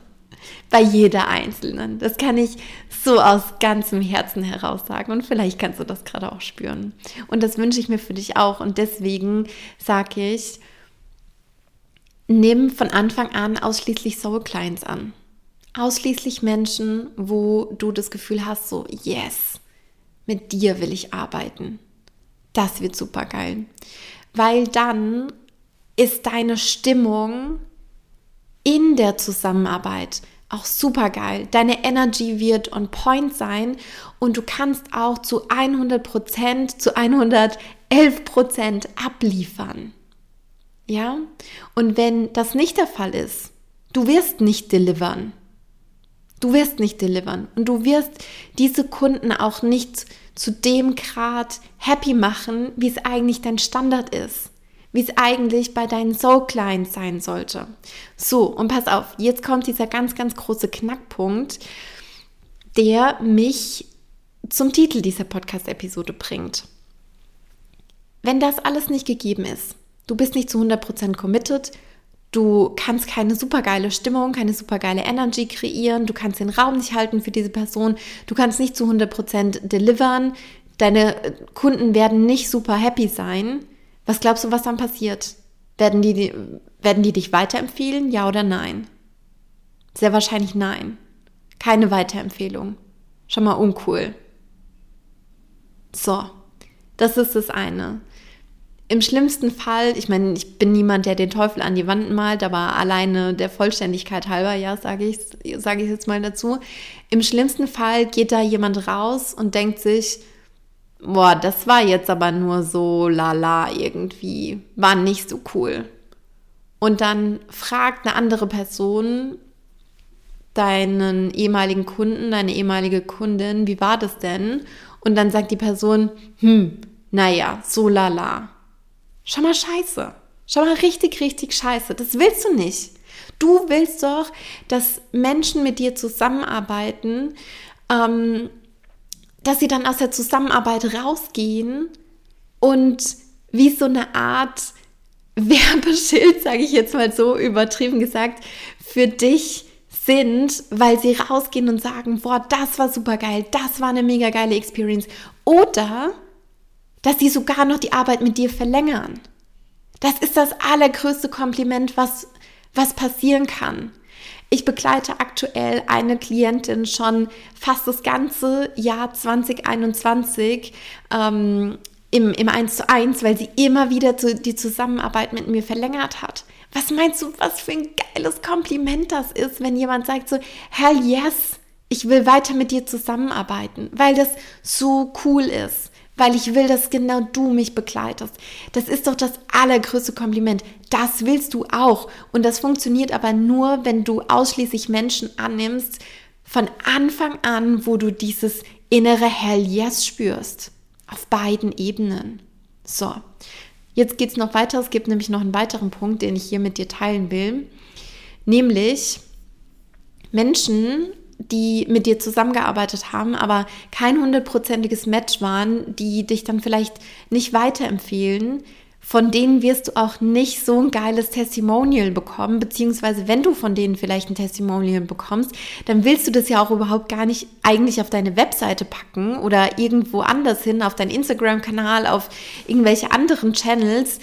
bei 0.70 0.82
jeder 0.82 1.28
einzelnen. 1.28 1.98
Das 1.98 2.16
kann 2.16 2.36
ich 2.36 2.56
so 3.04 3.20
aus 3.20 3.42
ganzem 3.60 4.02
Herzen 4.02 4.42
heraus 4.42 4.86
sagen 4.86 5.12
und 5.12 5.24
vielleicht 5.24 5.58
kannst 5.58 5.80
du 5.80 5.84
das 5.84 6.04
gerade 6.04 6.32
auch 6.32 6.40
spüren. 6.40 6.92
Und 7.28 7.42
das 7.42 7.58
wünsche 7.58 7.80
ich 7.80 7.88
mir 7.88 7.98
für 7.98 8.14
dich 8.14 8.36
auch 8.36 8.60
und 8.60 8.78
deswegen 8.78 9.46
sage 9.78 10.34
ich, 10.34 10.60
nimm 12.26 12.70
von 12.70 12.88
Anfang 12.88 13.30
an 13.34 13.56
ausschließlich 13.56 14.18
Soul 14.18 14.42
Clients 14.42 14.84
an. 14.84 15.12
Ausschließlich 15.76 16.42
Menschen, 16.42 17.10
wo 17.16 17.72
du 17.78 17.92
das 17.92 18.10
Gefühl 18.10 18.44
hast, 18.44 18.68
so, 18.68 18.86
yes, 19.04 19.60
mit 20.26 20.52
dir 20.52 20.80
will 20.80 20.92
ich 20.92 21.14
arbeiten. 21.14 21.78
Das 22.52 22.80
wird 22.80 22.96
super 22.96 23.24
geil. 23.24 23.64
Weil 24.34 24.66
dann 24.66 25.32
ist 25.96 26.26
deine 26.26 26.56
Stimmung 26.56 27.60
in 28.64 28.96
der 28.96 29.16
Zusammenarbeit 29.16 30.22
auch 30.48 30.64
super 30.64 31.10
geil. 31.10 31.46
Deine 31.50 31.84
Energy 31.84 32.40
wird 32.40 32.72
on 32.72 32.90
point 32.90 33.36
sein 33.36 33.76
und 34.18 34.36
du 34.36 34.42
kannst 34.42 34.86
auch 34.92 35.18
zu 35.18 35.48
100 35.48 36.02
Prozent, 36.02 36.80
zu 36.80 36.96
111 36.96 38.24
Prozent 38.24 38.88
abliefern. 39.02 39.92
Ja? 40.86 41.18
Und 41.74 41.96
wenn 41.96 42.32
das 42.32 42.54
nicht 42.54 42.78
der 42.78 42.86
Fall 42.86 43.14
ist, 43.14 43.52
du 43.92 44.06
wirst 44.06 44.40
nicht 44.40 44.72
delivern. 44.72 45.32
Du 46.40 46.52
wirst 46.52 46.78
nicht 46.78 47.00
delivern 47.00 47.48
und 47.56 47.64
du 47.64 47.84
wirst 47.84 48.12
diese 48.58 48.84
Kunden 48.84 49.32
auch 49.32 49.62
nicht 49.62 50.06
zu 50.36 50.52
dem 50.52 50.94
Grad 50.94 51.60
happy 51.78 52.14
machen, 52.14 52.70
wie 52.76 52.88
es 52.88 53.04
eigentlich 53.04 53.42
dein 53.42 53.58
Standard 53.58 54.14
ist 54.14 54.50
wie 54.98 55.02
es 55.02 55.16
eigentlich 55.16 55.74
bei 55.74 55.86
deinen 55.86 56.12
Soul 56.12 56.48
Clients 56.48 56.92
sein 56.92 57.20
sollte. 57.20 57.68
So, 58.16 58.46
und 58.46 58.66
pass 58.66 58.88
auf, 58.88 59.14
jetzt 59.16 59.44
kommt 59.44 59.68
dieser 59.68 59.86
ganz, 59.86 60.16
ganz 60.16 60.34
große 60.34 60.66
Knackpunkt, 60.66 61.60
der 62.76 63.22
mich 63.22 63.86
zum 64.48 64.72
Titel 64.72 65.00
dieser 65.00 65.22
Podcast-Episode 65.22 66.14
bringt. 66.14 66.64
Wenn 68.24 68.40
das 68.40 68.58
alles 68.58 68.88
nicht 68.90 69.06
gegeben 69.06 69.44
ist, 69.44 69.76
du 70.08 70.16
bist 70.16 70.34
nicht 70.34 70.50
zu 70.50 70.60
100% 70.60 71.14
committed, 71.14 71.70
du 72.32 72.74
kannst 72.74 73.06
keine 73.06 73.36
supergeile 73.36 73.92
Stimmung, 73.92 74.32
keine 74.32 74.52
supergeile 74.52 75.04
Energy 75.04 75.46
kreieren, 75.46 76.06
du 76.06 76.12
kannst 76.12 76.40
den 76.40 76.50
Raum 76.50 76.76
nicht 76.76 76.92
halten 76.92 77.20
für 77.20 77.30
diese 77.30 77.50
Person, 77.50 77.94
du 78.26 78.34
kannst 78.34 78.58
nicht 78.58 78.76
zu 78.76 78.84
100% 78.84 79.60
delivern, 79.68 80.32
deine 80.76 81.14
Kunden 81.54 81.94
werden 81.94 82.26
nicht 82.26 82.50
super 82.50 82.74
happy 82.74 83.06
sein, 83.06 83.64
was 84.08 84.20
glaubst 84.20 84.42
du, 84.42 84.50
was 84.50 84.62
dann 84.62 84.78
passiert? 84.78 85.34
Werden 85.76 86.00
die, 86.00 86.32
werden 86.80 87.02
die 87.02 87.12
dich 87.12 87.30
weiterempfehlen, 87.30 88.10
ja 88.10 88.26
oder 88.26 88.42
nein? 88.42 88.86
Sehr 89.92 90.14
wahrscheinlich 90.14 90.54
nein. 90.54 90.96
Keine 91.58 91.90
Weiterempfehlung. 91.90 92.78
Schon 93.26 93.44
mal 93.44 93.52
uncool. 93.52 94.14
So, 95.94 96.24
das 96.96 97.18
ist 97.18 97.36
das 97.36 97.50
eine. 97.50 98.00
Im 98.88 99.02
schlimmsten 99.02 99.50
Fall, 99.50 99.92
ich 99.98 100.08
meine, 100.08 100.32
ich 100.32 100.58
bin 100.58 100.72
niemand, 100.72 101.04
der 101.04 101.14
den 101.14 101.28
Teufel 101.28 101.60
an 101.60 101.74
die 101.74 101.86
Wand 101.86 102.10
malt, 102.10 102.42
aber 102.42 102.76
alleine 102.76 103.34
der 103.34 103.50
Vollständigkeit 103.50 104.26
halber, 104.28 104.54
ja, 104.54 104.78
sage 104.78 105.04
ich, 105.04 105.18
sage 105.60 105.82
ich 105.82 105.90
jetzt 105.90 106.08
mal 106.08 106.22
dazu. 106.22 106.60
Im 107.10 107.22
schlimmsten 107.22 107.66
Fall 107.66 108.06
geht 108.06 108.32
da 108.32 108.40
jemand 108.40 108.88
raus 108.88 109.34
und 109.34 109.54
denkt 109.54 109.80
sich, 109.80 110.20
boah, 111.00 111.34
das 111.34 111.66
war 111.66 111.82
jetzt 111.82 112.10
aber 112.10 112.32
nur 112.32 112.62
so 112.62 113.08
lala 113.08 113.70
irgendwie, 113.72 114.60
war 114.76 114.94
nicht 114.94 115.28
so 115.28 115.40
cool. 115.54 115.88
Und 116.78 117.00
dann 117.00 117.40
fragt 117.48 118.06
eine 118.06 118.14
andere 118.14 118.46
Person 118.46 119.38
deinen 120.54 121.30
ehemaligen 121.30 121.86
Kunden, 121.86 122.30
deine 122.30 122.54
ehemalige 122.54 123.00
Kundin, 123.00 123.66
wie 123.66 123.80
war 123.80 123.96
das 123.96 124.18
denn? 124.18 124.62
Und 125.00 125.14
dann 125.14 125.30
sagt 125.30 125.50
die 125.50 125.56
Person, 125.56 126.10
hm, 126.38 126.78
naja, 127.10 127.62
so 127.64 127.88
lala. 127.88 128.50
Schau 129.24 129.42
mal 129.42 129.54
scheiße. 129.54 130.14
Schau 130.46 130.64
mal 130.64 130.74
richtig, 130.74 131.20
richtig 131.20 131.54
scheiße. 131.54 131.94
Das 131.94 132.18
willst 132.18 132.44
du 132.44 132.54
nicht. 132.54 132.92
Du 133.38 133.68
willst 133.68 134.02
doch, 134.02 134.32
dass 134.66 135.00
Menschen 135.12 135.62
mit 135.62 135.78
dir 135.78 135.94
zusammenarbeiten, 135.94 137.34
ähm, 137.90 138.50
dass 139.42 139.60
sie 139.60 139.68
dann 139.68 139.86
aus 139.86 139.98
der 139.98 140.10
Zusammenarbeit 140.10 140.94
rausgehen 140.94 141.88
und 142.60 143.16
wie 143.50 143.70
so 143.70 143.86
eine 143.86 144.14
Art 144.14 144.62
Werbeschild, 145.36 146.42
sage 146.42 146.58
ich 146.58 146.72
jetzt 146.72 146.94
mal 146.94 147.12
so 147.12 147.36
übertrieben 147.36 148.00
gesagt, 148.00 148.44
für 148.80 149.06
dich 149.06 149.66
sind, 150.04 150.64
weil 150.70 150.98
sie 150.98 151.12
rausgehen 151.12 151.68
und 151.68 151.80
sagen, 151.80 152.20
boah, 152.20 152.44
das 152.48 152.78
war 152.78 152.88
super 152.88 153.18
geil, 153.18 153.44
das 153.50 153.80
war 153.80 153.90
eine 153.90 154.02
mega 154.02 154.30
geile 154.30 154.56
Experience. 154.56 155.06
Oder 155.44 156.12
dass 157.02 157.18
sie 157.18 157.28
sogar 157.28 157.64
noch 157.64 157.78
die 157.78 157.92
Arbeit 157.92 158.22
mit 158.22 158.38
dir 158.38 158.50
verlängern. 158.50 159.20
Das 160.00 160.18
ist 160.20 160.36
das 160.36 160.50
allergrößte 160.60 161.28
Kompliment, 161.28 161.96
was, 161.96 162.28
was 162.74 162.94
passieren 162.94 163.46
kann. 163.46 163.92
Ich 164.50 164.64
begleite 164.64 165.20
aktuell 165.20 165.82
eine 165.88 166.16
Klientin 166.16 166.86
schon 166.86 167.28
fast 167.54 167.86
das 167.86 168.02
ganze 168.02 168.72
Jahr 168.76 169.12
2021 169.12 170.72
ähm, 171.12 171.78
im, 172.10 172.32
im 172.32 172.48
1 172.48 172.76
zu 172.76 172.88
1, 172.88 173.22
weil 173.22 173.36
sie 173.36 173.50
immer 173.56 173.90
wieder 173.90 174.16
zu, 174.16 174.34
die 174.34 174.54
Zusammenarbeit 174.54 175.34
mit 175.34 175.48
mir 175.48 175.62
verlängert 175.62 176.22
hat. 176.22 176.44
Was 176.72 176.90
meinst 176.90 177.20
du, 177.20 177.32
was 177.38 177.60
für 177.60 177.72
ein 177.72 177.88
geiles 178.14 178.40
Kompliment 178.40 179.12
das 179.12 179.32
ist, 179.32 179.60
wenn 179.60 179.76
jemand 179.76 180.06
sagt 180.06 180.30
so, 180.30 180.38
hell 180.70 180.98
yes, 181.04 181.58
ich 181.90 182.08
will 182.08 182.24
weiter 182.24 182.54
mit 182.54 182.70
dir 182.70 182.86
zusammenarbeiten, 182.86 183.90
weil 183.92 184.14
das 184.14 184.28
so 184.62 185.12
cool 185.24 185.42
ist 185.42 185.90
weil 186.18 186.34
ich 186.34 186.54
will, 186.54 186.68
dass 186.68 186.90
genau 186.90 187.20
du 187.32 187.50
mich 187.50 187.74
begleitest. 187.74 188.34
Das 188.72 188.88
ist 188.88 189.06
doch 189.06 189.14
das 189.14 189.32
allergrößte 189.50 190.12
Kompliment. 190.12 190.62
Das 190.90 191.24
willst 191.24 191.54
du 191.54 191.64
auch. 191.72 192.10
Und 192.32 192.44
das 192.44 192.58
funktioniert 192.58 193.12
aber 193.12 193.32
nur, 193.32 193.84
wenn 193.84 194.04
du 194.04 194.20
ausschließlich 194.22 194.88
Menschen 194.88 195.30
annimmst, 195.38 196.00
von 196.44 196.68
Anfang 196.84 197.38
an, 197.42 197.86
wo 197.86 197.96
du 197.96 198.10
dieses 198.10 198.62
innere 198.90 199.26
Hell 199.26 199.66
Yes 199.66 200.04
spürst. 200.06 200.72
Auf 201.06 201.26
beiden 201.28 201.72
Ebenen. 201.72 202.42
So, 202.84 203.14
jetzt 203.94 204.18
geht 204.18 204.30
es 204.30 204.36
noch 204.36 204.54
weiter. 204.54 204.80
Es 204.80 204.90
gibt 204.90 205.08
nämlich 205.08 205.28
noch 205.28 205.40
einen 205.40 205.54
weiteren 205.54 205.90
Punkt, 205.90 206.22
den 206.22 206.36
ich 206.36 206.44
hier 206.44 206.58
mit 206.58 206.78
dir 206.78 206.88
teilen 206.88 207.30
will. 207.30 207.66
Nämlich 208.44 209.20
Menschen, 210.32 211.08
die 211.38 211.86
mit 211.88 212.06
dir 212.06 212.18
zusammengearbeitet 212.18 213.12
haben, 213.12 213.34
aber 213.34 213.66
kein 213.90 214.20
hundertprozentiges 214.20 215.06
Match 215.06 215.40
waren, 215.40 215.94
die 215.96 216.26
dich 216.26 216.44
dann 216.44 216.60
vielleicht 216.60 216.94
nicht 217.30 217.52
weiterempfehlen, 217.52 218.62
von 219.00 219.30
denen 219.30 219.62
wirst 219.62 219.88
du 219.88 219.96
auch 219.96 220.20
nicht 220.20 220.66
so 220.66 220.82
ein 220.82 220.90
geiles 220.90 221.30
Testimonial 221.30 222.10
bekommen, 222.10 222.60
beziehungsweise 222.60 223.26
wenn 223.26 223.42
du 223.42 223.54
von 223.54 223.74
denen 223.74 223.96
vielleicht 223.96 224.28
ein 224.28 224.34
Testimonial 224.34 225.00
bekommst, 225.00 225.52
dann 225.86 226.04
willst 226.04 226.26
du 226.26 226.30
das 226.30 226.50
ja 226.50 226.60
auch 226.62 226.70
überhaupt 226.70 227.08
gar 227.08 227.24
nicht 227.24 227.46
eigentlich 227.62 228.02
auf 228.02 228.10
deine 228.10 228.36
Webseite 228.36 228.84
packen 228.84 229.38
oder 229.38 229.78
irgendwo 229.78 230.20
anders 230.20 230.62
hin, 230.62 230.82
auf 230.82 230.94
deinen 230.94 231.10
Instagram-Kanal, 231.10 232.06
auf 232.06 232.28
irgendwelche 232.66 233.10
anderen 233.10 233.54
Channels. 233.54 234.18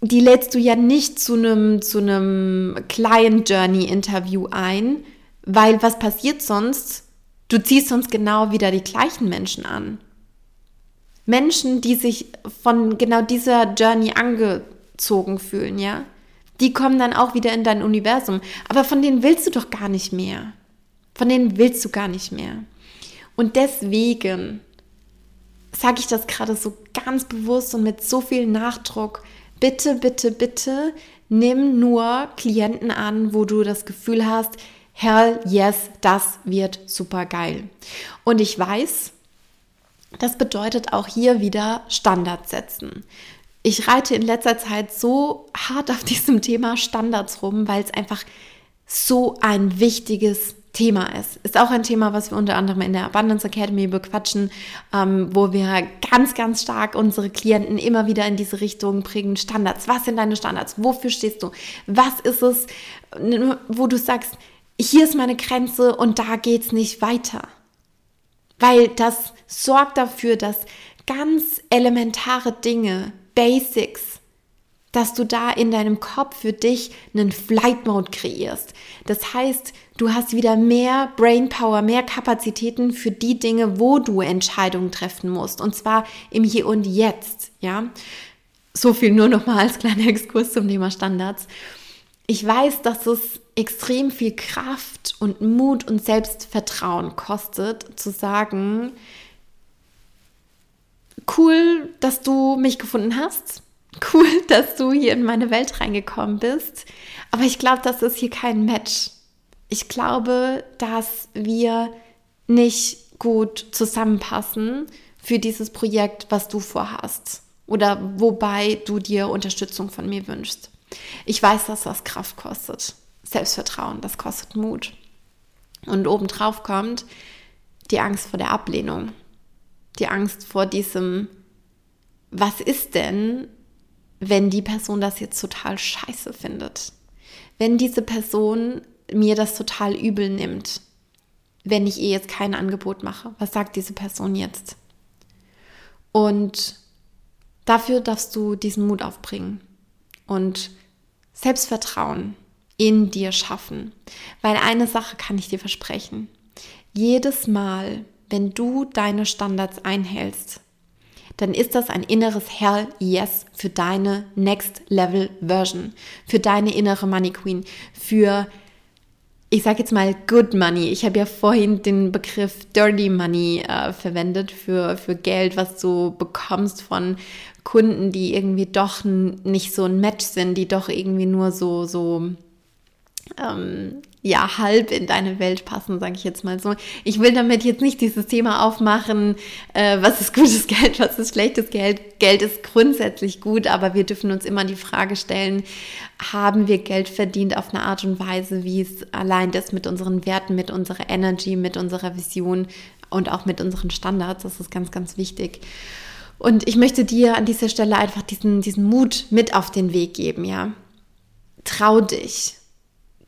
Die 0.00 0.20
lädst 0.20 0.54
du 0.54 0.58
ja 0.58 0.74
nicht 0.74 1.18
zu 1.18 1.34
einem, 1.34 1.82
zu 1.82 1.98
einem 1.98 2.76
Client 2.88 3.50
Journey 3.50 3.84
Interview 3.84 4.46
ein, 4.50 5.04
weil 5.42 5.82
was 5.82 5.98
passiert 5.98 6.42
sonst? 6.42 7.04
Du 7.48 7.62
ziehst 7.62 7.88
sonst 7.88 8.10
genau 8.10 8.52
wieder 8.52 8.70
die 8.70 8.84
gleichen 8.84 9.28
Menschen 9.28 9.66
an. 9.66 9.98
Menschen, 11.26 11.80
die 11.80 11.94
sich 11.94 12.26
von 12.62 12.98
genau 12.98 13.22
dieser 13.22 13.74
Journey 13.74 14.12
angezogen 14.12 15.38
fühlen, 15.38 15.78
ja, 15.78 16.04
die 16.60 16.72
kommen 16.72 16.98
dann 16.98 17.12
auch 17.12 17.34
wieder 17.34 17.52
in 17.52 17.64
dein 17.64 17.82
Universum. 17.82 18.40
Aber 18.68 18.84
von 18.84 19.02
denen 19.02 19.22
willst 19.22 19.46
du 19.46 19.50
doch 19.50 19.70
gar 19.70 19.88
nicht 19.88 20.12
mehr. 20.12 20.52
Von 21.14 21.28
denen 21.28 21.56
willst 21.56 21.84
du 21.84 21.88
gar 21.88 22.08
nicht 22.08 22.32
mehr. 22.32 22.64
Und 23.36 23.56
deswegen 23.56 24.60
sage 25.76 26.00
ich 26.00 26.06
das 26.06 26.26
gerade 26.26 26.56
so 26.56 26.76
ganz 27.04 27.24
bewusst 27.24 27.74
und 27.74 27.82
mit 27.82 28.02
so 28.02 28.20
viel 28.20 28.46
Nachdruck. 28.46 29.22
Bitte, 29.60 29.94
bitte, 29.94 30.30
bitte 30.30 30.92
nimm 31.28 31.78
nur 31.78 32.28
Klienten 32.36 32.90
an, 32.90 33.32
wo 33.32 33.44
du 33.44 33.62
das 33.62 33.86
Gefühl 33.86 34.26
hast, 34.26 34.56
hell 35.00 35.40
yes, 35.46 35.90
das 36.02 36.38
wird 36.44 36.78
super 36.86 37.24
geil. 37.24 37.64
Und 38.22 38.38
ich 38.38 38.58
weiß, 38.58 39.12
das 40.18 40.36
bedeutet 40.36 40.92
auch 40.92 41.06
hier 41.06 41.40
wieder 41.40 41.82
Standards 41.88 42.50
setzen. 42.50 43.04
Ich 43.62 43.88
reite 43.88 44.14
in 44.14 44.22
letzter 44.22 44.58
Zeit 44.58 44.92
so 44.92 45.46
hart 45.56 45.90
auf 45.90 46.04
diesem 46.04 46.42
Thema 46.42 46.76
Standards 46.76 47.42
rum, 47.42 47.66
weil 47.66 47.82
es 47.82 47.94
einfach 47.94 48.22
so 48.86 49.38
ein 49.40 49.80
wichtiges 49.80 50.56
Thema 50.74 51.06
ist. 51.18 51.38
Ist 51.44 51.58
auch 51.58 51.70
ein 51.70 51.82
Thema, 51.82 52.12
was 52.12 52.30
wir 52.30 52.36
unter 52.36 52.56
anderem 52.56 52.82
in 52.82 52.92
der 52.92 53.06
Abundance 53.06 53.46
Academy 53.46 53.86
bequatschen, 53.86 54.50
ähm, 54.92 55.34
wo 55.34 55.52
wir 55.52 55.86
ganz, 56.10 56.34
ganz 56.34 56.62
stark 56.62 56.94
unsere 56.94 57.30
Klienten 57.30 57.78
immer 57.78 58.06
wieder 58.06 58.26
in 58.26 58.36
diese 58.36 58.60
Richtung 58.60 59.02
bringen. 59.02 59.36
Standards. 59.36 59.88
Was 59.88 60.04
sind 60.04 60.16
deine 60.16 60.36
Standards? 60.36 60.74
Wofür 60.76 61.10
stehst 61.10 61.42
du? 61.42 61.52
Was 61.86 62.20
ist 62.22 62.42
es, 62.42 62.66
wo 63.68 63.86
du 63.86 63.96
sagst, 63.96 64.36
hier 64.80 65.04
ist 65.04 65.14
meine 65.14 65.36
Grenze 65.36 65.96
und 65.96 66.18
da 66.18 66.36
geht 66.36 66.62
es 66.62 66.72
nicht 66.72 67.02
weiter? 67.02 67.48
Weil 68.58 68.88
das 68.88 69.32
sorgt 69.46 69.98
dafür, 69.98 70.36
dass 70.36 70.66
ganz 71.06 71.60
elementare 71.70 72.52
Dinge, 72.52 73.12
Basics, 73.34 74.20
dass 74.92 75.14
du 75.14 75.24
da 75.24 75.50
in 75.50 75.70
deinem 75.70 76.00
Kopf 76.00 76.36
für 76.40 76.52
dich 76.52 76.90
einen 77.14 77.32
Flight 77.32 77.86
Mode 77.86 78.10
kreierst. 78.10 78.74
Das 79.06 79.34
heißt, 79.34 79.72
du 79.96 80.12
hast 80.12 80.32
wieder 80.32 80.56
mehr 80.56 81.12
Brain 81.16 81.48
Power, 81.48 81.80
mehr 81.82 82.02
Kapazitäten 82.02 82.92
für 82.92 83.10
die 83.10 83.38
Dinge, 83.38 83.78
wo 83.78 83.98
du 83.98 84.20
Entscheidungen 84.20 84.90
treffen 84.90 85.30
musst. 85.30 85.60
Und 85.60 85.74
zwar 85.74 86.04
im 86.30 86.42
Hier 86.42 86.66
und 86.66 86.86
Jetzt, 86.86 87.52
ja. 87.60 87.84
So 88.74 88.94
viel 88.94 89.12
nur 89.12 89.28
noch 89.28 89.46
mal 89.46 89.58
als 89.58 89.78
kleiner 89.78 90.06
Exkurs 90.08 90.52
zum 90.52 90.66
Thema 90.66 90.90
Standards. 90.90 91.46
Ich 92.30 92.46
weiß, 92.46 92.82
dass 92.82 93.08
es 93.08 93.40
extrem 93.56 94.12
viel 94.12 94.36
Kraft 94.36 95.16
und 95.18 95.40
Mut 95.40 95.90
und 95.90 96.04
Selbstvertrauen 96.04 97.16
kostet, 97.16 97.98
zu 97.98 98.12
sagen, 98.12 98.92
cool, 101.36 101.92
dass 101.98 102.20
du 102.20 102.54
mich 102.54 102.78
gefunden 102.78 103.16
hast. 103.16 103.64
Cool, 104.14 104.28
dass 104.46 104.76
du 104.76 104.92
hier 104.92 105.12
in 105.12 105.24
meine 105.24 105.50
Welt 105.50 105.80
reingekommen 105.80 106.38
bist. 106.38 106.86
Aber 107.32 107.42
ich 107.42 107.58
glaube, 107.58 107.80
das 107.82 108.02
ist 108.02 108.16
hier 108.16 108.30
kein 108.30 108.64
Match. 108.64 109.10
Ich 109.68 109.88
glaube, 109.88 110.62
dass 110.78 111.28
wir 111.34 111.92
nicht 112.46 113.18
gut 113.18 113.66
zusammenpassen 113.72 114.86
für 115.20 115.40
dieses 115.40 115.70
Projekt, 115.70 116.28
was 116.30 116.46
du 116.46 116.60
vorhast. 116.60 117.42
Oder 117.66 118.00
wobei 118.16 118.80
du 118.86 119.00
dir 119.00 119.28
Unterstützung 119.28 119.90
von 119.90 120.08
mir 120.08 120.28
wünschst. 120.28 120.70
Ich 121.24 121.42
weiß, 121.42 121.66
dass 121.66 121.82
das 121.82 122.04
Kraft 122.04 122.36
kostet. 122.36 122.94
Selbstvertrauen, 123.22 124.00
das 124.00 124.18
kostet 124.18 124.56
Mut. 124.56 124.92
Und 125.86 126.06
obendrauf 126.06 126.62
kommt 126.62 127.04
die 127.90 128.00
Angst 128.00 128.28
vor 128.28 128.38
der 128.38 128.50
Ablehnung. 128.50 129.12
Die 129.98 130.08
Angst 130.08 130.44
vor 130.44 130.66
diesem, 130.66 131.28
was 132.30 132.60
ist 132.60 132.94
denn, 132.94 133.48
wenn 134.20 134.50
die 134.50 134.62
Person 134.62 135.00
das 135.00 135.20
jetzt 135.20 135.40
total 135.40 135.78
scheiße 135.78 136.32
findet? 136.32 136.92
Wenn 137.58 137.78
diese 137.78 138.02
Person 138.02 138.82
mir 139.12 139.34
das 139.34 139.56
total 139.56 139.94
übel 139.94 140.28
nimmt, 140.30 140.80
wenn 141.64 141.86
ich 141.86 141.98
ihr 141.98 142.10
jetzt 142.10 142.28
kein 142.28 142.54
Angebot 142.54 143.02
mache, 143.02 143.34
was 143.38 143.52
sagt 143.52 143.76
diese 143.76 143.92
Person 143.92 144.34
jetzt? 144.34 144.76
Und 146.12 146.76
dafür 147.64 148.00
darfst 148.00 148.34
du 148.34 148.56
diesen 148.56 148.86
Mut 148.86 149.02
aufbringen 149.02 149.60
und 150.26 150.70
Selbstvertrauen 151.40 152.36
in 152.76 153.10
dir 153.10 153.32
schaffen. 153.32 153.92
Weil 154.42 154.56
eine 154.56 154.86
Sache 154.86 155.16
kann 155.16 155.38
ich 155.38 155.48
dir 155.48 155.58
versprechen. 155.58 156.28
Jedes 156.92 157.46
Mal, 157.46 158.04
wenn 158.28 158.50
du 158.50 158.84
deine 158.84 159.26
Standards 159.26 159.84
einhältst, 159.84 160.60
dann 161.36 161.54
ist 161.54 161.74
das 161.74 161.88
ein 161.88 162.02
inneres 162.02 162.60
Hell 162.60 162.88
Yes 162.98 163.46
für 163.54 163.70
deine 163.70 164.26
Next 164.34 164.82
Level 164.88 165.30
Version, 165.40 165.94
für 166.26 166.40
deine 166.40 166.74
innere 166.74 167.06
Money 167.06 167.30
Queen, 167.30 167.64
für 167.94 168.46
ich 169.52 169.64
sage 169.64 169.80
jetzt 169.80 169.90
mal 169.90 170.14
Good 170.28 170.54
Money. 170.54 170.90
Ich 170.90 171.04
habe 171.04 171.18
ja 171.18 171.26
vorhin 171.26 171.82
den 171.82 172.12
Begriff 172.12 172.66
Dirty 172.72 173.10
Money 173.10 173.64
äh, 173.68 173.92
verwendet 173.92 174.52
für, 174.52 174.96
für 174.96 175.16
Geld, 175.16 175.56
was 175.56 175.80
du 175.80 176.14
bekommst 176.16 176.82
von 176.82 177.16
Kunden, 177.64 178.12
die 178.12 178.34
irgendwie 178.34 178.66
doch 178.66 179.04
nicht 179.04 179.74
so 179.74 179.84
ein 179.84 180.00
Match 180.00 180.24
sind, 180.24 180.54
die 180.54 180.68
doch 180.68 180.88
irgendwie 180.88 181.26
nur 181.26 181.50
so, 181.50 181.84
so 181.84 182.30
ähm, 183.38 184.02
ja, 184.22 184.58
halb 184.58 184.90
in 184.90 185.06
deine 185.06 185.38
Welt 185.38 185.64
passen, 185.64 185.98
sage 185.98 186.14
ich 186.14 186.24
jetzt 186.24 186.44
mal 186.44 186.60
so. 186.60 186.74
Ich 187.04 187.20
will 187.20 187.32
damit 187.32 187.64
jetzt 187.64 187.80
nicht 187.80 188.00
dieses 188.02 188.26
Thema 188.26 188.66
aufmachen, 188.66 189.36
äh, 189.72 189.98
was 190.02 190.20
ist 190.20 190.34
gutes 190.34 190.66
Geld, 190.66 191.00
was 191.00 191.18
ist 191.18 191.32
schlechtes 191.32 191.70
Geld. 191.70 192.18
Geld 192.18 192.42
ist 192.42 192.62
grundsätzlich 192.62 193.40
gut, 193.40 193.66
aber 193.66 193.94
wir 193.94 194.04
dürfen 194.04 194.30
uns 194.30 194.44
immer 194.44 194.64
die 194.64 194.76
Frage 194.76 195.16
stellen, 195.16 195.62
haben 196.32 196.68
wir 196.68 196.78
Geld 196.78 197.08
verdient 197.08 197.56
auf 197.56 197.72
eine 197.72 197.82
Art 197.82 198.04
und 198.04 198.20
Weise, 198.20 198.62
wie 198.62 198.82
es 198.82 199.10
allein 199.12 199.52
das 199.52 199.72
mit 199.72 199.86
unseren 199.86 200.26
Werten, 200.26 200.54
mit 200.54 200.70
unserer 200.70 201.08
Energy, 201.08 201.56
mit 201.56 201.78
unserer 201.78 202.14
Vision 202.14 202.66
und 203.08 203.32
auch 203.32 203.46
mit 203.46 203.60
unseren 203.60 203.90
Standards, 203.90 204.42
das 204.42 204.60
ist 204.60 204.70
ganz, 204.70 204.90
ganz 204.90 205.16
wichtig. 205.16 205.60
Und 206.38 206.68
ich 206.68 206.76
möchte 206.76 207.06
dir 207.06 207.36
an 207.36 207.46
dieser 207.46 207.70
Stelle 207.70 207.96
einfach 207.96 208.22
diesen, 208.22 208.60
diesen 208.60 208.84
Mut 208.84 209.26
mit 209.30 209.54
auf 209.54 209.70
den 209.70 209.94
Weg 209.94 210.14
geben, 210.14 210.44
ja. 210.44 210.72
Trau 211.64 212.00
dich 212.00 212.59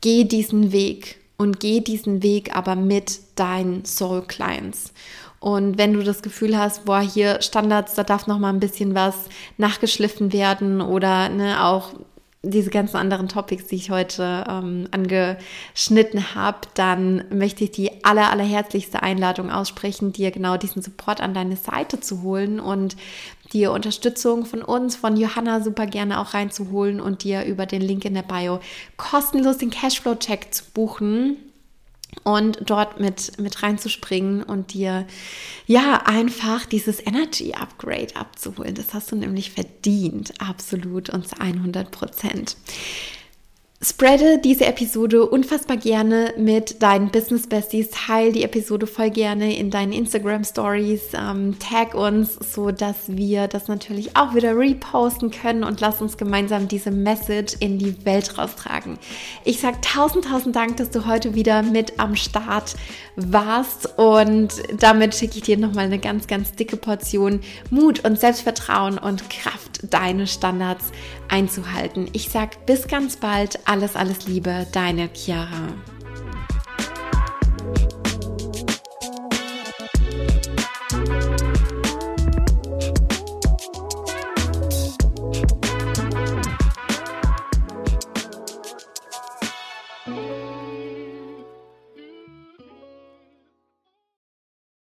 geh 0.02 0.24
diesen 0.24 0.72
Weg 0.72 1.18
und 1.38 1.58
geh 1.58 1.80
diesen 1.80 2.22
Weg 2.22 2.54
aber 2.54 2.76
mit 2.76 3.20
deinen 3.36 3.86
Soul 3.86 4.22
Clients. 4.22 4.92
Und 5.40 5.76
wenn 5.76 5.92
du 5.92 6.04
das 6.04 6.22
Gefühl 6.22 6.56
hast, 6.56 6.84
boah, 6.84 7.00
hier 7.00 7.42
Standards, 7.42 7.94
da 7.94 8.04
darf 8.04 8.28
noch 8.28 8.38
mal 8.38 8.50
ein 8.50 8.60
bisschen 8.60 8.94
was 8.94 9.14
nachgeschliffen 9.56 10.32
werden 10.32 10.80
oder 10.80 11.28
ne, 11.30 11.64
auch 11.64 11.94
diese 12.42 12.70
ganzen 12.70 12.96
anderen 12.96 13.28
Topics, 13.28 13.66
die 13.66 13.76
ich 13.76 13.90
heute 13.90 14.44
ähm, 14.48 14.88
angeschnitten 14.90 16.34
habe, 16.34 16.58
dann 16.74 17.24
möchte 17.30 17.64
ich 17.64 17.70
die 17.70 18.04
aller, 18.04 18.30
allerherzlichste 18.30 19.02
Einladung 19.02 19.50
aussprechen, 19.50 20.12
dir 20.12 20.32
genau 20.32 20.56
diesen 20.56 20.82
Support 20.82 21.20
an 21.20 21.34
deine 21.34 21.56
Seite 21.56 22.00
zu 22.00 22.22
holen 22.22 22.58
und 22.58 22.96
dir 23.52 23.70
Unterstützung 23.70 24.44
von 24.44 24.62
uns, 24.62 24.96
von 24.96 25.16
Johanna 25.16 25.60
super 25.60 25.86
gerne 25.86 26.20
auch 26.20 26.34
reinzuholen 26.34 27.00
und 27.00 27.22
dir 27.22 27.44
über 27.44 27.66
den 27.66 27.82
Link 27.82 28.04
in 28.04 28.14
der 28.14 28.22
Bio 28.22 28.58
kostenlos 28.96 29.58
den 29.58 29.70
Cashflow-Check 29.70 30.52
zu 30.52 30.64
buchen 30.74 31.36
und 32.24 32.58
dort 32.68 33.00
mit, 33.00 33.38
mit 33.40 33.62
reinzuspringen 33.62 34.42
und 34.42 34.74
dir 34.74 35.06
ja 35.66 36.02
einfach 36.04 36.66
dieses 36.66 37.04
Energy 37.04 37.54
Upgrade 37.54 38.14
abzuholen. 38.16 38.74
Das 38.74 38.94
hast 38.94 39.12
du 39.12 39.16
nämlich 39.16 39.50
verdient, 39.50 40.40
absolut 40.40 41.10
und 41.10 41.26
zu 41.26 41.40
100 41.40 41.90
Prozent. 41.90 42.56
Spreade 43.84 44.38
diese 44.38 44.64
Episode 44.66 45.26
unfassbar 45.26 45.76
gerne 45.76 46.32
mit 46.38 46.84
deinen 46.84 47.10
Business 47.10 47.48
Besties. 47.48 47.90
Teil 47.90 48.30
die 48.30 48.44
Episode 48.44 48.86
voll 48.86 49.10
gerne 49.10 49.56
in 49.56 49.70
deinen 49.70 49.92
Instagram 49.92 50.44
Stories. 50.44 51.00
Ähm, 51.14 51.58
tag 51.58 51.96
uns, 51.96 52.36
so 52.54 52.70
dass 52.70 52.94
wir 53.08 53.48
das 53.48 53.66
natürlich 53.66 54.16
auch 54.16 54.36
wieder 54.36 54.56
reposten 54.56 55.32
können 55.32 55.64
und 55.64 55.80
lass 55.80 56.00
uns 56.00 56.16
gemeinsam 56.16 56.68
diese 56.68 56.92
Message 56.92 57.56
in 57.58 57.80
die 57.80 58.06
Welt 58.06 58.38
raustragen. 58.38 59.00
Ich 59.44 59.58
sag 59.58 59.82
tausend, 59.82 60.26
tausend 60.26 60.54
Dank, 60.54 60.76
dass 60.76 60.90
du 60.90 61.04
heute 61.06 61.34
wieder 61.34 61.64
mit 61.64 61.98
am 61.98 62.14
Start 62.14 62.76
warst 63.16 63.98
und 63.98 64.62
damit 64.78 65.16
schicke 65.16 65.38
ich 65.38 65.42
dir 65.42 65.58
nochmal 65.58 65.86
eine 65.86 65.98
ganz, 65.98 66.28
ganz 66.28 66.52
dicke 66.52 66.76
Portion 66.76 67.40
Mut 67.70 68.04
und 68.04 68.20
Selbstvertrauen 68.20 68.98
und 68.98 69.28
Kraft 69.28 69.80
deine 69.90 70.28
Standards 70.28 70.92
einzuhalten. 71.28 72.08
Ich 72.12 72.28
sag 72.28 72.64
bis 72.66 72.86
ganz 72.86 73.16
bald. 73.16 73.58
Alles, 73.72 73.96
alles 73.96 74.26
Liebe, 74.26 74.66
deine 74.70 75.08
Chiara. 75.14 75.72